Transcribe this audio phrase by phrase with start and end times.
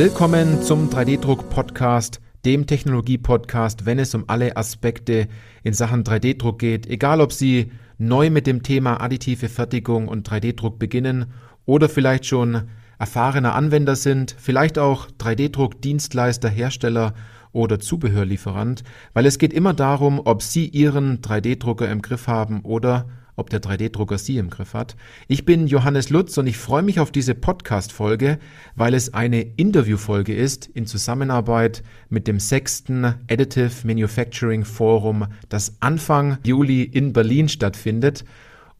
[0.00, 5.28] Willkommen zum 3D-Druck-Podcast, dem Technologie-Podcast, wenn es um alle Aspekte
[5.62, 6.86] in Sachen 3D-Druck geht.
[6.86, 11.26] Egal, ob Sie neu mit dem Thema additive Fertigung und 3D-Druck beginnen
[11.66, 12.62] oder vielleicht schon
[12.98, 17.12] erfahrener Anwender sind, vielleicht auch 3D-Druck, Dienstleister, Hersteller
[17.52, 23.06] oder Zubehörlieferant, weil es geht immer darum, ob Sie Ihren 3D-Drucker im Griff haben oder
[23.40, 24.96] ob der 3D-Drucker Sie im Griff hat.
[25.26, 28.38] Ich bin Johannes Lutz und ich freue mich auf diese Podcast-Folge,
[28.76, 36.38] weil es eine Interviewfolge ist in Zusammenarbeit mit dem sechsten Additive Manufacturing Forum, das Anfang
[36.44, 38.24] Juli in Berlin stattfindet.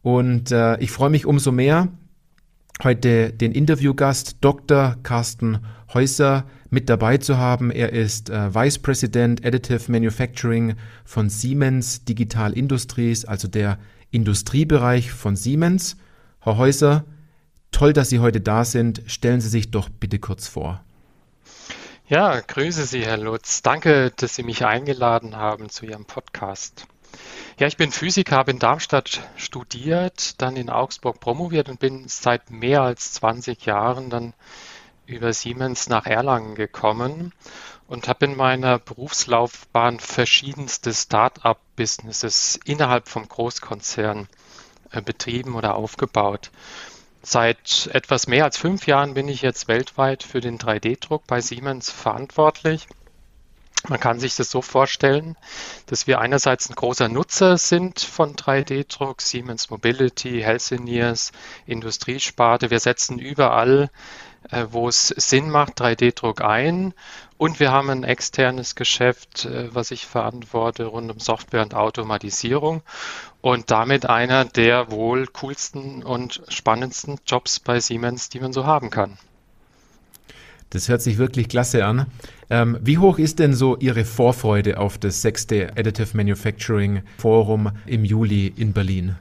[0.01, 1.89] Und äh, ich freue mich umso mehr,
[2.83, 4.95] heute den Interviewgast Dr.
[5.03, 5.59] Carsten
[5.93, 7.69] Häuser mit dabei zu haben.
[7.69, 13.77] Er ist äh, Vice President Additive Manufacturing von Siemens Digital Industries, also der
[14.11, 15.97] Industriebereich von Siemens.
[16.41, 17.05] Herr Häuser,
[17.71, 19.01] toll, dass Sie heute da sind.
[19.07, 20.83] Stellen Sie sich doch bitte kurz vor.
[22.07, 23.61] Ja, grüße Sie, Herr Lutz.
[23.61, 26.85] Danke, dass Sie mich eingeladen haben zu Ihrem Podcast.
[27.57, 32.51] Ja, ich bin Physiker, habe in Darmstadt studiert, dann in Augsburg promoviert und bin seit
[32.51, 34.33] mehr als 20 Jahren dann
[35.05, 37.33] über Siemens nach Erlangen gekommen
[37.91, 44.29] und habe in meiner Berufslaufbahn verschiedenste Start-up-Businesses innerhalb vom Großkonzern
[44.91, 46.51] äh, betrieben oder aufgebaut.
[47.21, 51.91] Seit etwas mehr als fünf Jahren bin ich jetzt weltweit für den 3D-Druck bei Siemens
[51.91, 52.87] verantwortlich.
[53.89, 55.35] Man kann sich das so vorstellen,
[55.87, 61.33] dass wir einerseits ein großer Nutzer sind von 3D-Druck, Siemens Mobility, Healthineers,
[61.65, 62.69] Industriesparte.
[62.69, 63.89] Wir setzen überall
[64.49, 66.93] äh, wo es Sinn macht, 3D-Druck ein.
[67.41, 72.83] Und wir haben ein externes Geschäft, äh, was ich verantworte, rund um Software und Automatisierung.
[73.41, 78.91] Und damit einer der wohl coolsten und spannendsten Jobs bei Siemens, die man so haben
[78.91, 79.17] kann.
[80.69, 82.05] Das hört sich wirklich klasse an.
[82.51, 88.05] Ähm, wie hoch ist denn so Ihre Vorfreude auf das sechste Additive Manufacturing Forum im
[88.05, 89.15] Juli in Berlin?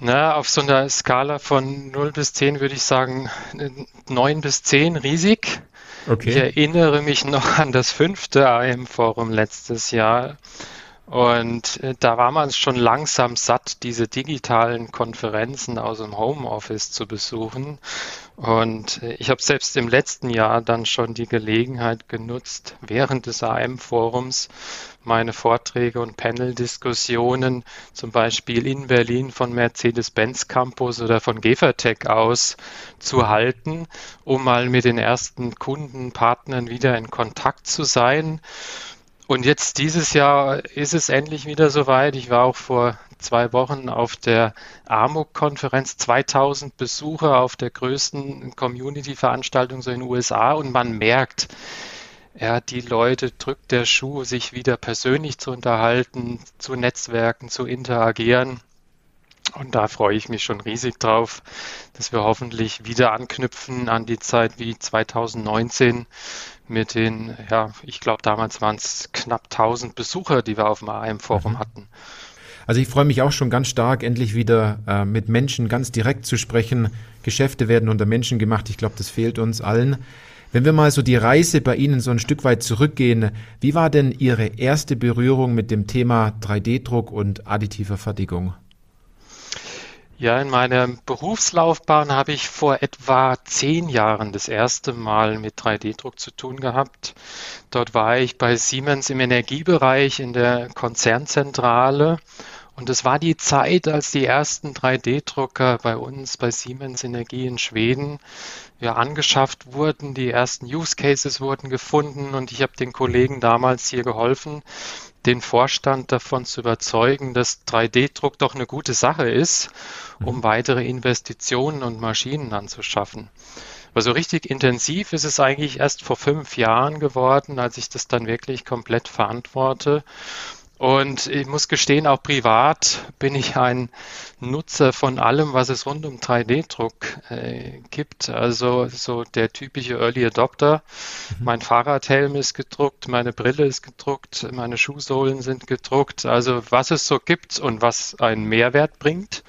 [0.00, 3.28] Na, auf so einer Skala von 0 bis 10 würde ich sagen
[4.08, 5.60] 9 bis 10 riesig.
[6.08, 6.30] Okay.
[6.30, 10.36] Ich erinnere mich noch an das fünfte AM-Forum letztes Jahr.
[11.12, 17.06] Und äh, da war man schon langsam satt, diese digitalen Konferenzen aus dem Homeoffice zu
[17.06, 17.78] besuchen.
[18.36, 23.42] Und äh, ich habe selbst im letzten Jahr dann schon die Gelegenheit genutzt, während des
[23.42, 24.48] AM-Forums
[25.04, 27.62] meine Vorträge und Panel-Diskussionen
[27.92, 32.56] zum Beispiel in Berlin von Mercedes-Benz Campus oder von Gefertec aus
[32.98, 33.86] zu halten,
[34.24, 38.40] um mal mit den ersten Kunden, Partnern wieder in Kontakt zu sein.
[39.32, 42.16] Und jetzt dieses Jahr ist es endlich wieder soweit.
[42.16, 44.52] Ich war auch vor zwei Wochen auf der
[44.84, 51.48] AMUG-Konferenz, 2000 Besucher auf der größten Community-Veranstaltung so in den USA und man merkt,
[52.38, 58.60] ja, die Leute drückt der Schuh, sich wieder persönlich zu unterhalten, zu Netzwerken, zu interagieren.
[59.54, 61.42] Und da freue ich mich schon riesig drauf,
[61.94, 66.06] dass wir hoffentlich wieder anknüpfen an die Zeit wie 2019
[66.68, 70.88] mit den, ja, ich glaube damals waren es knapp 1000 Besucher, die wir auf dem
[70.88, 71.58] AM-Forum mhm.
[71.58, 71.88] hatten.
[72.66, 76.26] Also ich freue mich auch schon ganz stark, endlich wieder äh, mit Menschen ganz direkt
[76.26, 76.90] zu sprechen.
[77.22, 78.70] Geschäfte werden unter Menschen gemacht.
[78.70, 79.98] Ich glaube, das fehlt uns allen.
[80.52, 83.30] Wenn wir mal so die Reise bei Ihnen so ein Stück weit zurückgehen,
[83.60, 88.54] wie war denn Ihre erste Berührung mit dem Thema 3D-Druck und additiver Fertigung?
[90.22, 96.20] Ja, in meiner Berufslaufbahn habe ich vor etwa zehn Jahren das erste Mal mit 3D-Druck
[96.20, 97.16] zu tun gehabt.
[97.72, 102.20] Dort war ich bei Siemens im Energiebereich in der Konzernzentrale
[102.74, 107.58] und es war die Zeit, als die ersten 3D-Drucker bei uns bei Siemens Energie in
[107.58, 108.18] Schweden
[108.80, 110.14] ja, angeschafft wurden.
[110.14, 114.62] Die ersten Use Cases wurden gefunden und ich habe den Kollegen damals hier geholfen,
[115.26, 119.70] den Vorstand davon zu überzeugen, dass 3D-Druck doch eine gute Sache ist,
[120.24, 120.42] um mhm.
[120.42, 123.28] weitere Investitionen und Maschinen anzuschaffen.
[123.92, 128.08] Aber so richtig intensiv ist es eigentlich erst vor fünf Jahren geworden, als ich das
[128.08, 130.02] dann wirklich komplett verantworte.
[130.82, 133.88] Und ich muss gestehen, auch privat bin ich ein
[134.40, 138.28] Nutzer von allem, was es rund um 3D-Druck äh, gibt.
[138.28, 140.82] Also so der typische Early Adopter.
[141.38, 141.44] Mhm.
[141.44, 146.26] Mein Fahrradhelm ist gedruckt, meine Brille ist gedruckt, meine Schuhsohlen sind gedruckt.
[146.26, 149.44] Also was es so gibt und was einen Mehrwert bringt,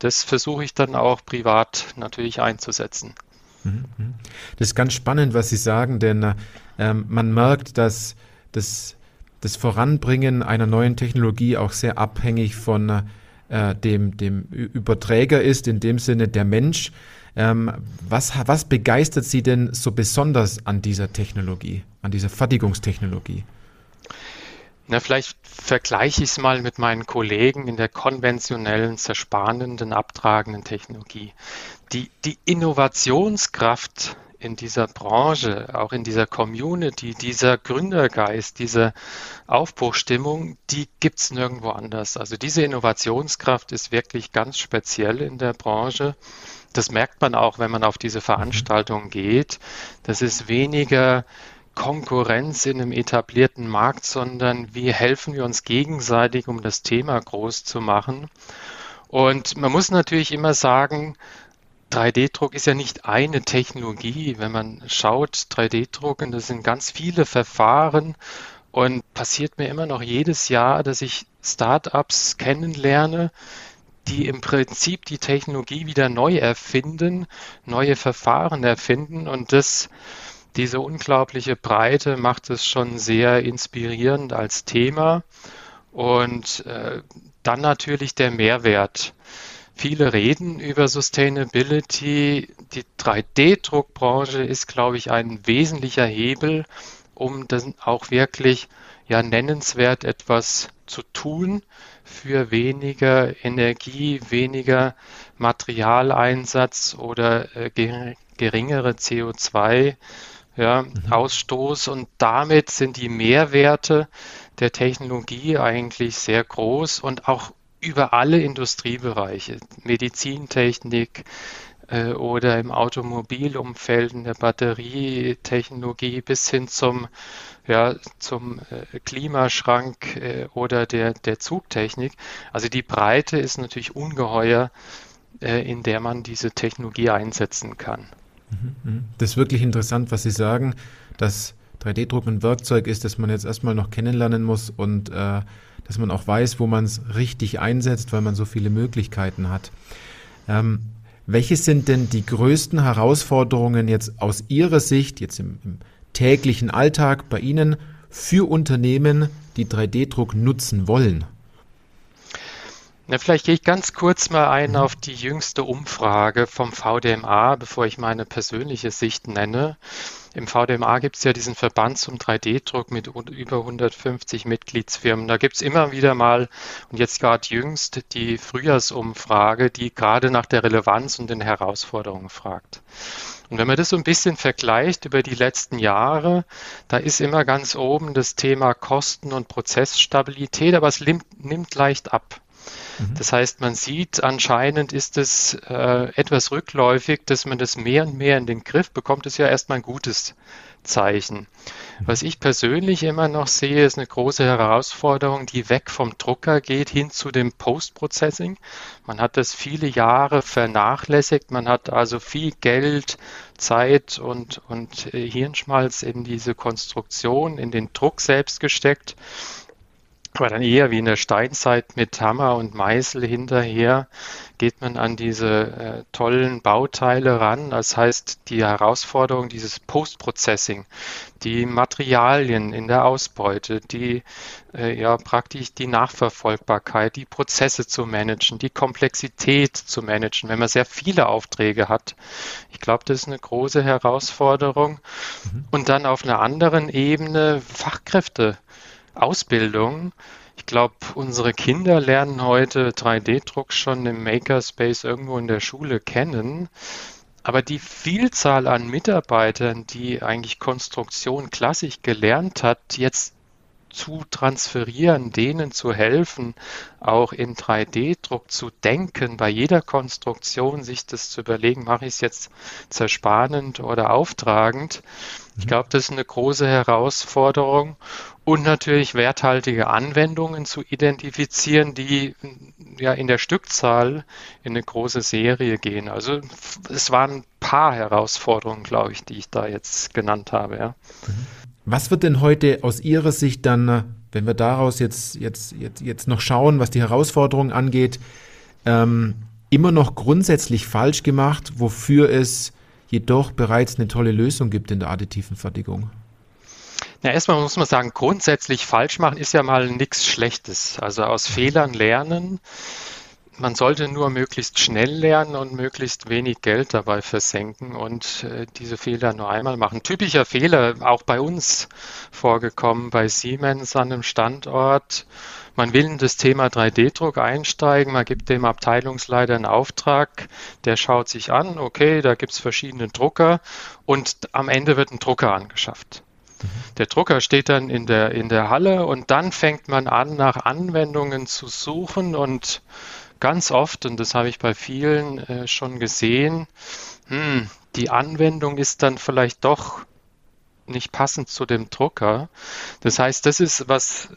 [0.00, 3.14] das versuche ich dann auch privat natürlich einzusetzen.
[3.62, 4.14] Mhm, mhm.
[4.58, 6.34] Das ist ganz spannend, was Sie sagen, denn
[6.76, 8.16] ähm, man merkt, dass
[8.50, 8.96] das
[9.40, 13.02] das Voranbringen einer neuen Technologie auch sehr abhängig von
[13.48, 16.92] äh, dem, dem Überträger ist, in dem Sinne der Mensch.
[17.36, 17.70] Ähm,
[18.08, 23.44] was, was begeistert Sie denn so besonders an dieser Technologie, an dieser Fertigungstechnologie?
[24.88, 31.32] Na, vielleicht vergleiche ich es mal mit meinen Kollegen in der konventionellen, zerspanenden, abtragenden Technologie.
[31.92, 38.92] Die, die Innovationskraft in dieser Branche, auch in dieser Community, dieser Gründergeist, diese
[39.46, 42.16] Aufbruchstimmung, die gibt es nirgendwo anders.
[42.16, 46.16] Also diese Innovationskraft ist wirklich ganz speziell in der Branche.
[46.72, 49.58] Das merkt man auch, wenn man auf diese Veranstaltungen geht.
[50.02, 51.24] Das ist weniger
[51.74, 57.64] Konkurrenz in einem etablierten Markt, sondern wie helfen wir uns gegenseitig, um das Thema groß
[57.64, 58.30] zu machen.
[59.08, 61.16] Und man muss natürlich immer sagen,
[61.96, 64.36] 3D-Druck ist ja nicht eine Technologie.
[64.38, 68.16] Wenn man schaut, 3D-Druck, und das sind ganz viele Verfahren
[68.70, 73.32] und passiert mir immer noch jedes Jahr, dass ich Startups kennenlerne,
[74.08, 77.26] die im Prinzip die Technologie wieder neu erfinden,
[77.64, 79.88] neue Verfahren erfinden und das
[80.56, 85.22] diese unglaubliche Breite macht es schon sehr inspirierend als Thema.
[85.92, 87.02] Und äh,
[87.42, 89.14] dann natürlich der Mehrwert.
[89.78, 92.48] Viele reden über Sustainability.
[92.72, 96.64] Die 3D-Druckbranche ist, glaube ich, ein wesentlicher Hebel,
[97.14, 98.68] um dann auch wirklich
[99.06, 101.62] ja nennenswert etwas zu tun
[102.04, 104.96] für weniger Energie, weniger
[105.36, 107.70] Materialeinsatz oder äh,
[108.38, 109.96] geringere CO2
[110.56, 111.12] ja, mhm.
[111.12, 114.08] Ausstoß und damit sind die Mehrwerte
[114.58, 117.52] der Technologie eigentlich sehr groß und auch
[117.86, 121.24] über alle Industriebereiche, Medizintechnik
[121.88, 127.06] äh, oder im Automobilumfeld, in der Batterietechnologie bis hin zum,
[127.66, 132.12] ja, zum äh, Klimaschrank äh, oder der, der Zugtechnik.
[132.52, 134.70] Also die Breite ist natürlich ungeheuer,
[135.40, 138.06] äh, in der man diese Technologie einsetzen kann.
[139.18, 140.74] Das ist wirklich interessant, was Sie sagen,
[141.16, 145.40] dass 3D-Druck ein Werkzeug ist, das man jetzt erstmal noch kennenlernen muss und äh,
[145.86, 149.70] dass man auch weiß, wo man es richtig einsetzt, weil man so viele Möglichkeiten hat.
[150.48, 150.80] Ähm,
[151.26, 155.78] welche sind denn die größten Herausforderungen jetzt aus Ihrer Sicht, jetzt im, im
[156.12, 157.76] täglichen Alltag bei Ihnen,
[158.08, 161.24] für Unternehmen, die 3D-Druck nutzen wollen?
[163.08, 164.76] Ja, vielleicht gehe ich ganz kurz mal ein mhm.
[164.78, 169.76] auf die jüngste Umfrage vom VDMA, bevor ich meine persönliche Sicht nenne.
[170.34, 175.28] Im VDMA gibt es ja diesen Verband zum 3D-Druck mit über 150 Mitgliedsfirmen.
[175.28, 176.48] Da gibt es immer wieder mal,
[176.90, 182.82] und jetzt gerade jüngst, die Frühjahrsumfrage, die gerade nach der Relevanz und den Herausforderungen fragt.
[183.50, 186.44] Und wenn man das so ein bisschen vergleicht über die letzten Jahre,
[186.88, 192.40] da ist immer ganz oben das Thema Kosten und Prozessstabilität, aber es nimmt leicht ab.
[192.98, 193.14] Mhm.
[193.16, 198.16] Das heißt, man sieht, anscheinend ist es äh, etwas rückläufig, dass man das mehr und
[198.16, 200.34] mehr in den Griff bekommt, ist ja erstmal ein gutes
[200.82, 201.46] Zeichen.
[202.00, 202.06] Mhm.
[202.06, 206.90] Was ich persönlich immer noch sehe, ist eine große Herausforderung, die weg vom Drucker geht
[206.90, 208.56] hin zu dem Post-Processing.
[209.04, 211.50] Man hat das viele Jahre vernachlässigt.
[211.50, 213.18] Man hat also viel Geld,
[213.58, 219.16] Zeit und, und äh, Hirnschmalz in diese Konstruktion, in den Druck selbst gesteckt
[220.36, 224.08] aber dann eher wie in der Steinzeit mit Hammer und Meißel hinterher
[224.58, 227.70] geht man an diese äh, tollen Bauteile ran.
[227.70, 230.86] Das heißt, die Herausforderung dieses Post-Processing,
[231.42, 234.22] die Materialien in der Ausbeute, die
[234.74, 240.68] äh, ja praktisch die Nachverfolgbarkeit, die Prozesse zu managen, die Komplexität zu managen, wenn man
[240.68, 242.16] sehr viele Aufträge hat.
[242.70, 245.00] Ich glaube, das ist eine große Herausforderung.
[245.44, 245.64] Mhm.
[245.70, 248.56] Und dann auf einer anderen Ebene Fachkräfte
[249.16, 250.12] Ausbildung.
[250.56, 256.68] Ich glaube, unsere Kinder lernen heute 3D-Druck schon im Makerspace irgendwo in der Schule kennen.
[257.42, 263.34] Aber die Vielzahl an Mitarbeitern, die eigentlich Konstruktion klassisch gelernt hat, jetzt
[263.96, 266.54] zu transferieren, denen zu helfen,
[267.00, 272.20] auch in 3D-Druck zu denken, bei jeder Konstruktion sich das zu überlegen, mache ich es
[272.20, 272.50] jetzt
[272.90, 275.02] zerspanend oder auftragend.
[275.56, 275.68] Ich mhm.
[275.68, 277.96] glaube, das ist eine große Herausforderung
[278.46, 282.36] und natürlich werthaltige Anwendungen zu identifizieren, die
[282.96, 284.24] ja in der Stückzahl
[284.62, 286.08] in eine große Serie gehen.
[286.08, 286.40] Also
[286.88, 290.76] es waren ein paar Herausforderungen, glaube ich, die ich da jetzt genannt habe.
[290.76, 290.88] Ja.
[291.26, 291.46] Mhm.
[291.86, 296.28] Was wird denn heute aus Ihrer Sicht dann, wenn wir daraus jetzt, jetzt, jetzt, jetzt
[296.28, 298.20] noch schauen, was die Herausforderungen angeht,
[298.84, 299.34] ähm,
[299.70, 302.72] immer noch grundsätzlich falsch gemacht, wofür es
[303.08, 306.10] jedoch bereits eine tolle Lösung gibt in der additiven Fertigung?
[307.22, 310.98] Ja, erstmal muss man sagen, grundsätzlich falsch machen ist ja mal nichts Schlechtes.
[310.98, 312.60] Also aus Fehlern lernen
[313.58, 318.96] man sollte nur möglichst schnell lernen und möglichst wenig Geld dabei versenken und äh, diese
[318.96, 320.02] Fehler nur einmal machen.
[320.02, 321.88] Typischer Fehler, auch bei uns
[322.30, 325.26] vorgekommen, bei Siemens an einem Standort.
[325.74, 330.48] Man will in das Thema 3D-Druck einsteigen, man gibt dem Abteilungsleiter einen Auftrag,
[330.84, 333.60] der schaut sich an, okay, da gibt es verschiedene Drucker
[334.06, 336.22] und am Ende wird ein Drucker angeschafft.
[336.98, 340.56] Der Drucker steht dann in der, in der Halle und dann fängt man an, nach
[340.56, 342.82] Anwendungen zu suchen und
[343.40, 346.66] ganz oft, und das habe ich bei vielen äh, schon gesehen,
[347.28, 350.00] hm, die Anwendung ist dann vielleicht doch
[350.86, 352.48] nicht passend zu dem Drucker.
[353.00, 354.28] Das heißt, das ist was,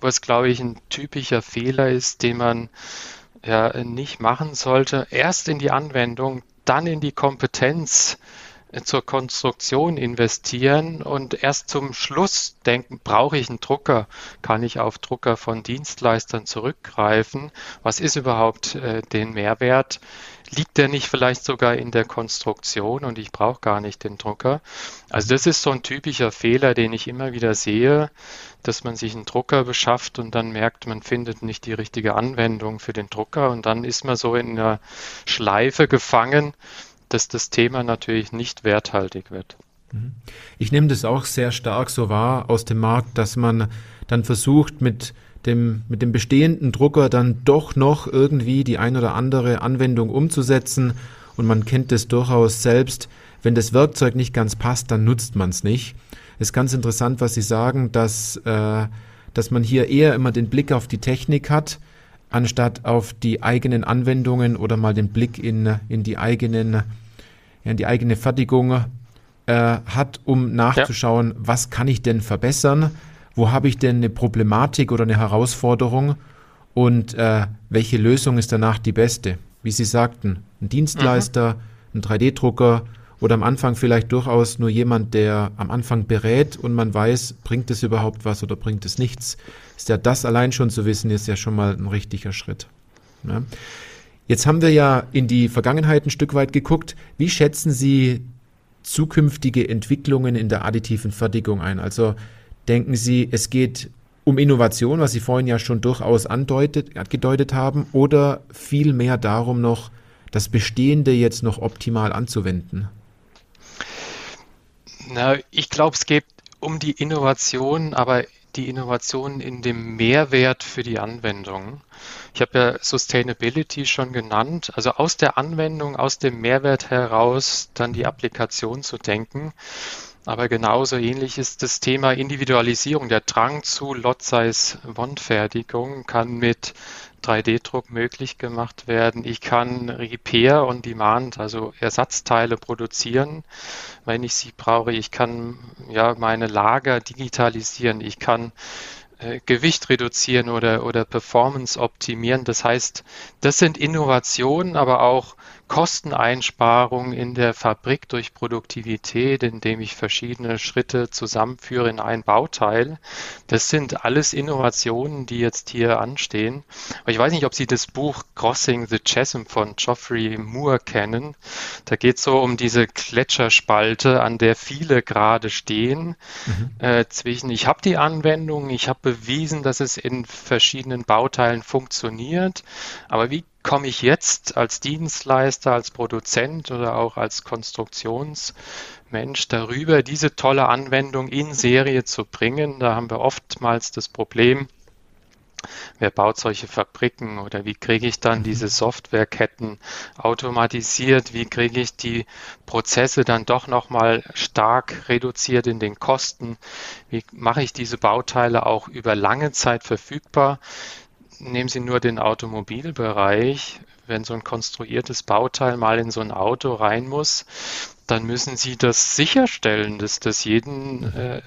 [0.00, 2.68] was glaube ich ein typischer Fehler ist, den man
[3.44, 5.06] ja nicht machen sollte.
[5.10, 8.18] Erst in die Anwendung, dann in die Kompetenz
[8.84, 14.06] zur Konstruktion investieren und erst zum Schluss denken, brauche ich einen Drucker?
[14.42, 17.52] Kann ich auf Drucker von Dienstleistern zurückgreifen?
[17.82, 20.00] Was ist überhaupt äh, den Mehrwert?
[20.50, 24.60] Liegt der nicht vielleicht sogar in der Konstruktion und ich brauche gar nicht den Drucker?
[25.10, 28.10] Also das ist so ein typischer Fehler, den ich immer wieder sehe,
[28.62, 32.78] dass man sich einen Drucker beschafft und dann merkt, man findet nicht die richtige Anwendung
[32.78, 34.80] für den Drucker und dann ist man so in einer
[35.24, 36.54] Schleife gefangen,
[37.08, 39.56] dass das Thema natürlich nicht werthaltig wird.
[39.92, 40.12] Mhm.
[40.58, 43.68] Ich nehme das auch sehr stark so wahr aus dem Markt, dass man
[44.06, 45.14] dann versucht, mit
[45.46, 50.94] dem, mit dem bestehenden Drucker dann doch noch irgendwie die ein oder andere Anwendung umzusetzen.
[51.36, 53.08] Und man kennt das durchaus selbst.
[53.42, 55.94] Wenn das Werkzeug nicht ganz passt, dann nutzt man es nicht.
[56.38, 58.86] Es ist ganz interessant, was Sie sagen, dass, äh,
[59.34, 61.78] dass man hier eher immer den Blick auf die Technik hat,
[62.30, 66.82] anstatt auf die eigenen Anwendungen oder mal den Blick in, in die eigenen,
[67.64, 68.84] in die eigene Fertigung
[69.46, 71.34] äh, hat, um nachzuschauen, ja.
[71.38, 72.90] was kann ich denn verbessern,
[73.34, 76.16] wo habe ich denn eine Problematik oder eine Herausforderung
[76.74, 79.38] und äh, welche Lösung ist danach die beste.
[79.62, 81.54] Wie Sie sagten, ein Dienstleister,
[81.92, 82.00] mhm.
[82.00, 82.82] ein 3D-Drucker
[83.20, 87.70] oder am Anfang vielleicht durchaus nur jemand, der am Anfang berät und man weiß, bringt
[87.70, 89.36] es überhaupt was oder bringt es nichts.
[89.76, 92.66] Ist ja das allein schon zu wissen, ist ja schon mal ein richtiger Schritt.
[93.24, 93.42] Ja.
[94.28, 96.96] Jetzt haben wir ja in die Vergangenheit ein Stück weit geguckt.
[97.16, 98.22] Wie schätzen Sie
[98.82, 101.78] zukünftige Entwicklungen in der additiven Fertigung ein?
[101.78, 102.14] Also
[102.68, 103.90] denken Sie, es geht
[104.24, 109.90] um Innovation, was Sie vorhin ja schon durchaus andeutet, gedeutet haben, oder vielmehr darum noch,
[110.32, 112.88] das Bestehende jetzt noch optimal anzuwenden?
[115.08, 116.24] Na, ich glaube, es geht
[116.58, 118.24] um die Innovation, aber
[118.56, 121.80] die Innovation in dem Mehrwert für die Anwendung.
[122.34, 127.92] Ich habe ja Sustainability schon genannt, also aus der Anwendung, aus dem Mehrwert heraus dann
[127.92, 129.52] die Applikation zu denken.
[130.26, 133.08] Aber genauso ähnlich ist das Thema Individualisierung.
[133.08, 136.74] Der Drang zu Lot-Size-Wandfertigung kann mit
[137.22, 139.24] 3D-Druck möglich gemacht werden.
[139.24, 143.44] Ich kann Repair on Demand, also Ersatzteile produzieren,
[144.04, 144.90] wenn ich sie brauche.
[144.90, 148.00] Ich kann ja meine Lager digitalisieren.
[148.00, 148.50] Ich kann
[149.18, 152.42] äh, Gewicht reduzieren oder, oder Performance optimieren.
[152.42, 153.04] Das heißt,
[153.40, 155.36] das sind Innovationen, aber auch
[155.68, 162.98] Kosteneinsparung in der Fabrik durch Produktivität, indem ich verschiedene Schritte zusammenführe in ein Bauteil.
[163.48, 166.62] Das sind alles Innovationen, die jetzt hier anstehen.
[167.02, 171.34] Aber ich weiß nicht, ob Sie das Buch Crossing the Chasm von Geoffrey Moore kennen.
[171.84, 176.16] Da geht es so um diese Gletscherspalte, an der viele gerade stehen.
[176.46, 176.70] Mhm.
[176.78, 182.62] Äh, zwischen, ich habe die Anwendung, ich habe bewiesen, dass es in verschiedenen Bauteilen funktioniert,
[183.08, 190.36] aber wie komme ich jetzt als Dienstleister, als Produzent oder auch als Konstruktionsmensch darüber, diese
[190.36, 192.78] tolle Anwendung in Serie zu bringen.
[192.78, 194.68] Da haben wir oftmals das Problem,
[195.98, 198.44] wer baut solche Fabriken oder wie kriege ich dann mhm.
[198.44, 199.80] diese Softwareketten
[200.16, 202.24] automatisiert, wie kriege ich die
[202.66, 206.56] Prozesse dann doch nochmal stark reduziert in den Kosten,
[207.10, 210.60] wie mache ich diese Bauteile auch über lange Zeit verfügbar
[211.38, 213.80] nehmen Sie nur den Automobilbereich.
[214.08, 217.44] Wenn so ein konstruiertes Bauteil mal in so ein Auto rein muss,
[218.06, 221.42] dann müssen Sie das sicherstellen, dass das jeden äh,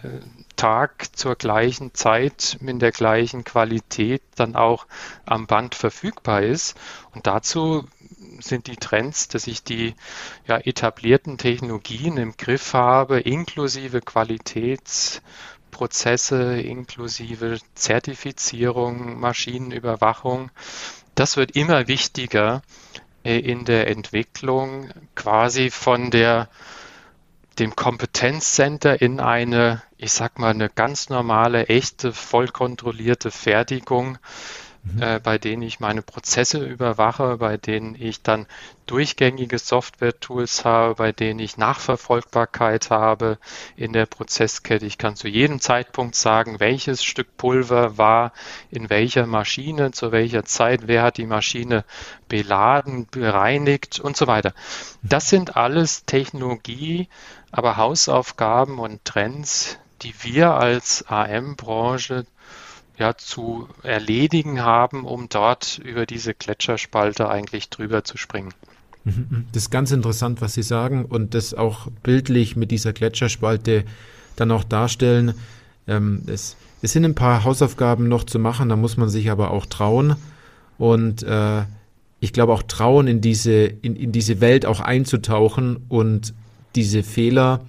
[0.57, 4.87] Tag zur gleichen Zeit mit der gleichen Qualität dann auch
[5.25, 6.75] am Band verfügbar ist.
[7.15, 7.87] Und dazu
[8.41, 9.95] sind die Trends, dass ich die
[10.45, 15.21] ja, etablierten Technologien im Griff habe, inklusive Qualitäts-
[15.79, 20.51] Prozesse inklusive Zertifizierung, Maschinenüberwachung.
[21.15, 22.63] Das wird immer wichtiger
[23.23, 26.49] äh, in der Entwicklung, quasi von der
[27.59, 34.17] dem Kompetenzcenter in eine, ich sag mal, eine ganz normale, echte, vollkontrollierte Fertigung
[34.83, 35.01] mhm.
[35.01, 38.45] äh, bei denen ich meine Prozesse überwache, bei denen ich dann
[38.85, 43.37] durchgängige Software-Tools habe, bei denen ich Nachverfolgbarkeit habe
[43.75, 44.85] in der Prozesskette.
[44.85, 48.33] Ich kann zu jedem Zeitpunkt sagen, welches Stück Pulver war
[48.71, 51.85] in welcher Maschine, zu welcher Zeit, wer hat die Maschine
[52.27, 54.53] beladen, bereinigt und so weiter.
[55.03, 57.09] Das sind alles Technologie,
[57.51, 62.25] aber Hausaufgaben und Trends, die wir als AM-Branche
[62.99, 68.53] ja, zu erledigen haben, um dort über diese Gletscherspalte eigentlich drüber zu springen.
[69.05, 69.45] Mhm, mhm.
[69.53, 73.85] Das ist ganz interessant, was Sie sagen und das auch bildlich mit dieser Gletscherspalte
[74.35, 75.33] dann auch darstellen.
[75.87, 79.51] Ähm, es, es, sind ein paar Hausaufgaben noch zu machen, da muss man sich aber
[79.51, 80.17] auch trauen
[80.77, 81.63] und äh,
[82.19, 86.33] ich glaube auch trauen, in diese, in, in diese Welt auch einzutauchen und
[86.75, 87.61] diese Fehler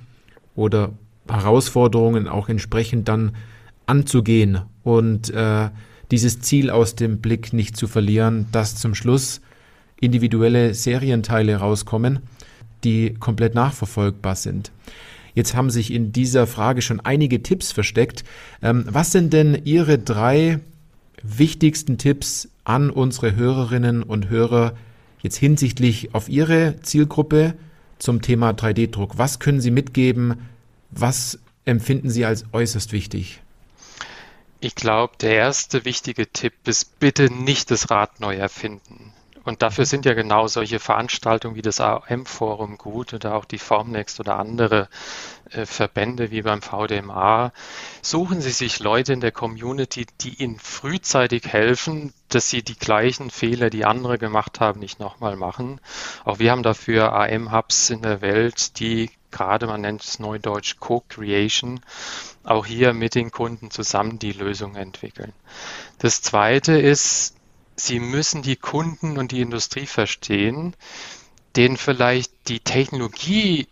[0.56, 0.90] oder
[1.28, 3.36] Herausforderungen auch entsprechend dann
[3.90, 5.68] anzugehen und äh,
[6.12, 9.40] dieses Ziel aus dem Blick nicht zu verlieren, dass zum Schluss
[10.00, 12.20] individuelle Serienteile rauskommen,
[12.84, 14.70] die komplett nachverfolgbar sind.
[15.34, 18.24] Jetzt haben sich in dieser Frage schon einige Tipps versteckt.
[18.62, 20.60] Ähm, was sind denn Ihre drei
[21.22, 24.74] wichtigsten Tipps an unsere Hörerinnen und Hörer
[25.22, 27.54] jetzt hinsichtlich auf Ihre Zielgruppe
[27.98, 29.18] zum Thema 3D-Druck?
[29.18, 30.34] Was können Sie mitgeben?
[30.90, 33.42] Was empfinden Sie als äußerst wichtig?
[34.60, 39.14] Ich glaube, der erste wichtige Tipp ist, bitte nicht das Rad neu erfinden.
[39.44, 44.20] Und dafür sind ja genau solche Veranstaltungen wie das AM-Forum gut oder auch die Formnext
[44.20, 44.88] oder andere
[45.50, 47.52] äh, Verbände wie beim VDMA.
[48.02, 53.30] Suchen Sie sich Leute in der Community, die Ihnen frühzeitig helfen, dass Sie die gleichen
[53.30, 55.80] Fehler, die andere gemacht haben, nicht nochmal machen.
[56.24, 61.80] Auch wir haben dafür AM-Hubs in der Welt, die gerade, man nennt es neudeutsch Co-Creation,
[62.44, 65.32] auch hier mit den Kunden zusammen die Lösung entwickeln.
[65.98, 67.36] Das zweite ist,
[67.76, 70.74] sie müssen die Kunden und die Industrie verstehen,
[71.56, 73.66] denen vielleicht die Technologie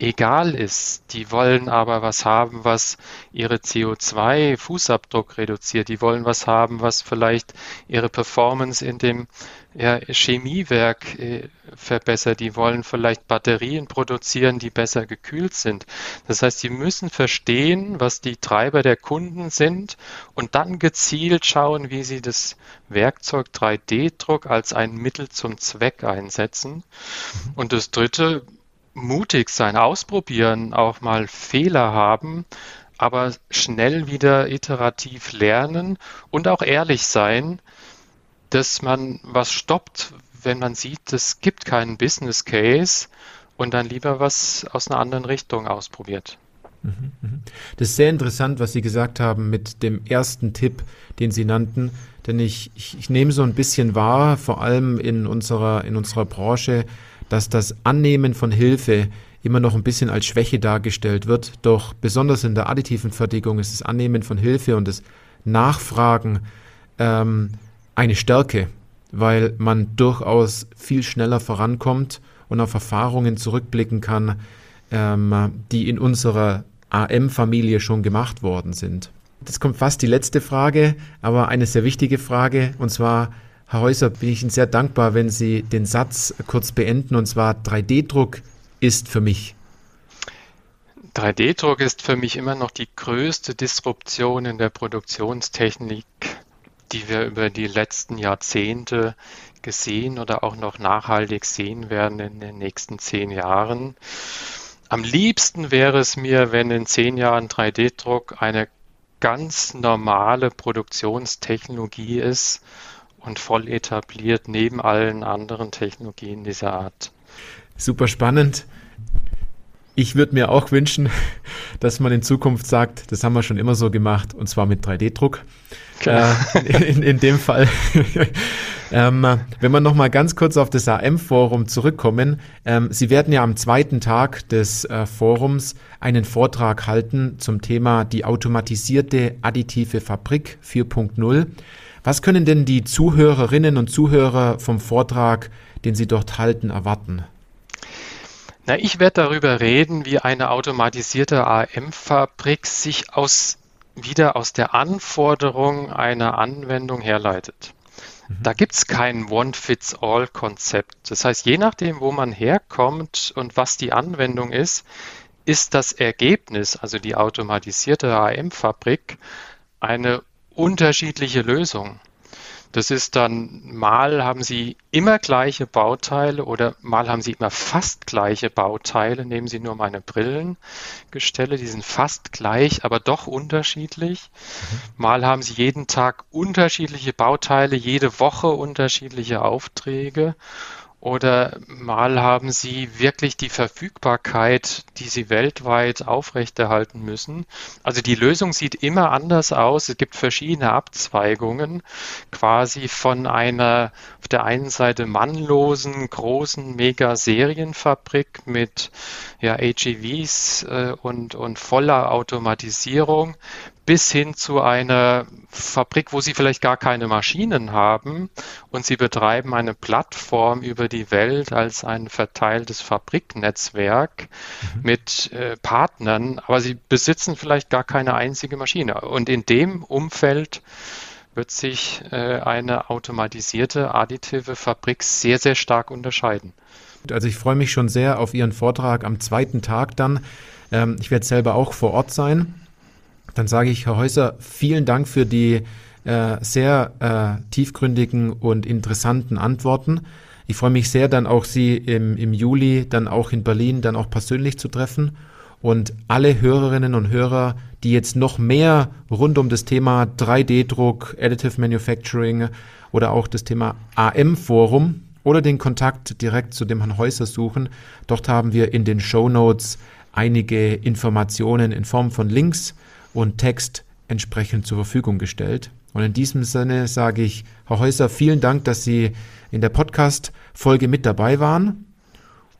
[0.00, 1.12] egal ist.
[1.12, 2.96] Die wollen aber was haben, was
[3.32, 5.88] ihre CO2-Fußabdruck reduziert.
[5.88, 7.52] Die wollen was haben, was vielleicht
[7.86, 9.28] ihre Performance in dem
[9.74, 12.40] ja, Chemiewerk äh, verbessert.
[12.40, 15.86] Die wollen vielleicht Batterien produzieren, die besser gekühlt sind.
[16.26, 19.96] Das heißt, sie müssen verstehen, was die Treiber der Kunden sind
[20.34, 22.56] und dann gezielt schauen, wie sie das
[22.88, 26.82] Werkzeug 3D-Druck als ein Mittel zum Zweck einsetzen.
[27.54, 28.44] Und das Dritte,
[28.92, 32.44] mutig sein, ausprobieren, auch mal Fehler haben,
[32.98, 35.96] aber schnell wieder iterativ lernen
[36.30, 37.62] und auch ehrlich sein,
[38.50, 43.08] dass man was stoppt, wenn man sieht, es gibt keinen Business Case
[43.56, 46.38] und dann lieber was aus einer anderen Richtung ausprobiert.
[46.82, 47.42] Mhm, mhm.
[47.76, 50.82] Das ist sehr interessant, was Sie gesagt haben mit dem ersten Tipp,
[51.18, 51.90] den Sie nannten,
[52.26, 56.24] denn ich, ich, ich nehme so ein bisschen wahr, vor allem in unserer, in unserer
[56.24, 56.86] Branche,
[57.28, 59.08] dass das Annehmen von Hilfe
[59.42, 61.52] immer noch ein bisschen als Schwäche dargestellt wird.
[61.62, 65.02] Doch besonders in der additiven Fertigung ist das Annehmen von Hilfe und das
[65.44, 66.40] Nachfragen
[66.98, 67.52] ähm,
[68.00, 68.68] eine Stärke,
[69.12, 74.40] weil man durchaus viel schneller vorankommt und auf Erfahrungen zurückblicken kann,
[74.90, 79.10] ähm, die in unserer AM-Familie schon gemacht worden sind.
[79.42, 83.34] Das kommt fast die letzte Frage, aber eine sehr wichtige Frage, und zwar,
[83.66, 87.52] Herr Häuser, bin ich Ihnen sehr dankbar, wenn Sie den Satz kurz beenden, und zwar
[87.52, 88.40] 3D-Druck
[88.80, 89.54] ist für mich.
[91.14, 96.06] 3D-Druck ist für mich immer noch die größte Disruption in der Produktionstechnik,
[96.92, 99.14] die wir über die letzten Jahrzehnte
[99.62, 103.96] gesehen oder auch noch nachhaltig sehen werden in den nächsten zehn Jahren.
[104.88, 108.68] Am liebsten wäre es mir, wenn in zehn Jahren 3D-Druck eine
[109.20, 112.62] ganz normale Produktionstechnologie ist
[113.18, 117.12] und voll etabliert neben allen anderen Technologien dieser Art.
[117.76, 118.66] Super spannend.
[119.94, 121.10] Ich würde mir auch wünschen,
[121.80, 124.84] dass man in Zukunft sagt, das haben wir schon immer so gemacht, und zwar mit
[124.86, 125.44] 3D-Druck.
[126.06, 126.32] Äh,
[126.64, 127.68] in, in, dem Fall.
[128.92, 129.26] ähm,
[129.60, 132.40] wenn wir nochmal ganz kurz auf das AM-Forum zurückkommen.
[132.64, 138.04] Ähm, Sie werden ja am zweiten Tag des äh, Forums einen Vortrag halten zum Thema
[138.04, 141.46] die automatisierte additive Fabrik 4.0.
[142.02, 145.50] Was können denn die Zuhörerinnen und Zuhörer vom Vortrag,
[145.84, 147.24] den Sie dort halten, erwarten?
[148.66, 153.58] Na, ich werde darüber reden, wie eine automatisierte AM-Fabrik sich aus,
[154.04, 157.74] wieder aus der Anforderung einer Anwendung herleitet.
[158.28, 158.42] Mhm.
[158.42, 161.10] Da gibt es kein One-Fits-All-Konzept.
[161.10, 164.84] Das heißt, je nachdem, wo man herkommt und was die Anwendung ist,
[165.44, 169.18] ist das Ergebnis, also die automatisierte AM-Fabrik,
[169.80, 172.00] eine unterschiedliche Lösungen.
[172.72, 178.06] Das ist dann, mal haben Sie immer gleiche Bauteile oder mal haben Sie immer fast
[178.06, 179.24] gleiche Bauteile.
[179.24, 184.30] Nehmen Sie nur meine Brillengestelle, die sind fast gleich, aber doch unterschiedlich.
[184.30, 185.02] Mhm.
[185.02, 190.36] Mal haben Sie jeden Tag unterschiedliche Bauteile, jede Woche unterschiedliche Aufträge.
[191.00, 197.46] Oder mal haben sie wirklich die Verfügbarkeit, die sie weltweit aufrechterhalten müssen.
[197.82, 199.88] Also die Lösung sieht immer anders aus.
[199.88, 201.82] Es gibt verschiedene Abzweigungen,
[202.30, 208.90] quasi von einer auf der einen Seite mannlosen, großen Mega-Serienfabrik mit
[209.40, 213.36] ja, AGVs äh, und, und voller Automatisierung
[213.90, 218.30] bis hin zu einer Fabrik, wo sie vielleicht gar keine Maschinen haben
[218.70, 224.28] und sie betreiben eine Plattform über die Welt als ein verteiltes Fabriknetzwerk
[224.76, 224.82] mhm.
[224.82, 229.00] mit äh, Partnern, aber sie besitzen vielleicht gar keine einzige Maschine.
[229.00, 230.62] Und in dem Umfeld
[231.34, 236.52] wird sich äh, eine automatisierte additive Fabrik sehr, sehr stark unterscheiden.
[237.10, 240.20] Also ich freue mich schon sehr auf Ihren Vortrag am zweiten Tag dann.
[240.70, 242.54] Ähm, ich werde selber auch vor Ort sein
[243.34, 245.62] dann sage ich, Herr Häuser, vielen Dank für die
[246.04, 250.00] äh, sehr äh, tiefgründigen und interessanten Antworten.
[250.46, 253.96] Ich freue mich sehr, dann auch Sie im, im Juli, dann auch in Berlin, dann
[253.96, 255.16] auch persönlich zu treffen.
[255.62, 261.60] Und alle Hörerinnen und Hörer, die jetzt noch mehr rund um das Thema 3D-Druck, Additive
[261.60, 262.48] Manufacturing
[262.92, 267.68] oder auch das Thema AM-Forum oder den Kontakt direkt zu dem Herrn Häuser suchen,
[268.06, 269.78] dort haben wir in den Show Notes
[270.12, 272.74] einige Informationen in Form von Links
[273.14, 275.70] und Text entsprechend zur Verfügung gestellt.
[275.92, 279.12] Und in diesem Sinne sage ich, Herr Häuser, vielen Dank, dass Sie
[279.50, 281.86] in der Podcast-Folge mit dabei waren.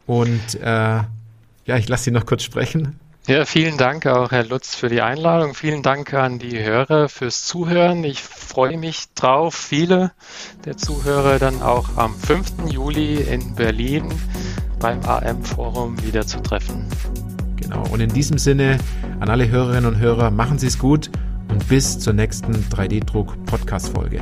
[0.06, 2.98] Und äh, ja, ich lasse Sie noch kurz sprechen.
[3.26, 5.54] Ja, vielen Dank auch, Herr Lutz, für die Einladung.
[5.54, 8.02] Vielen Dank an die Hörer fürs Zuhören.
[8.02, 10.10] Ich freue mich drauf, viele
[10.64, 12.72] der Zuhörer dann auch am 5.
[12.72, 14.06] Juli in Berlin
[14.80, 16.88] beim AM-Forum wieder zu treffen.
[17.70, 17.86] Genau.
[17.90, 18.78] Und in diesem Sinne
[19.20, 21.10] an alle Hörerinnen und Hörer, machen Sie es gut
[21.48, 24.20] und bis zur nächsten 3D-Druck-Podcast-Folge.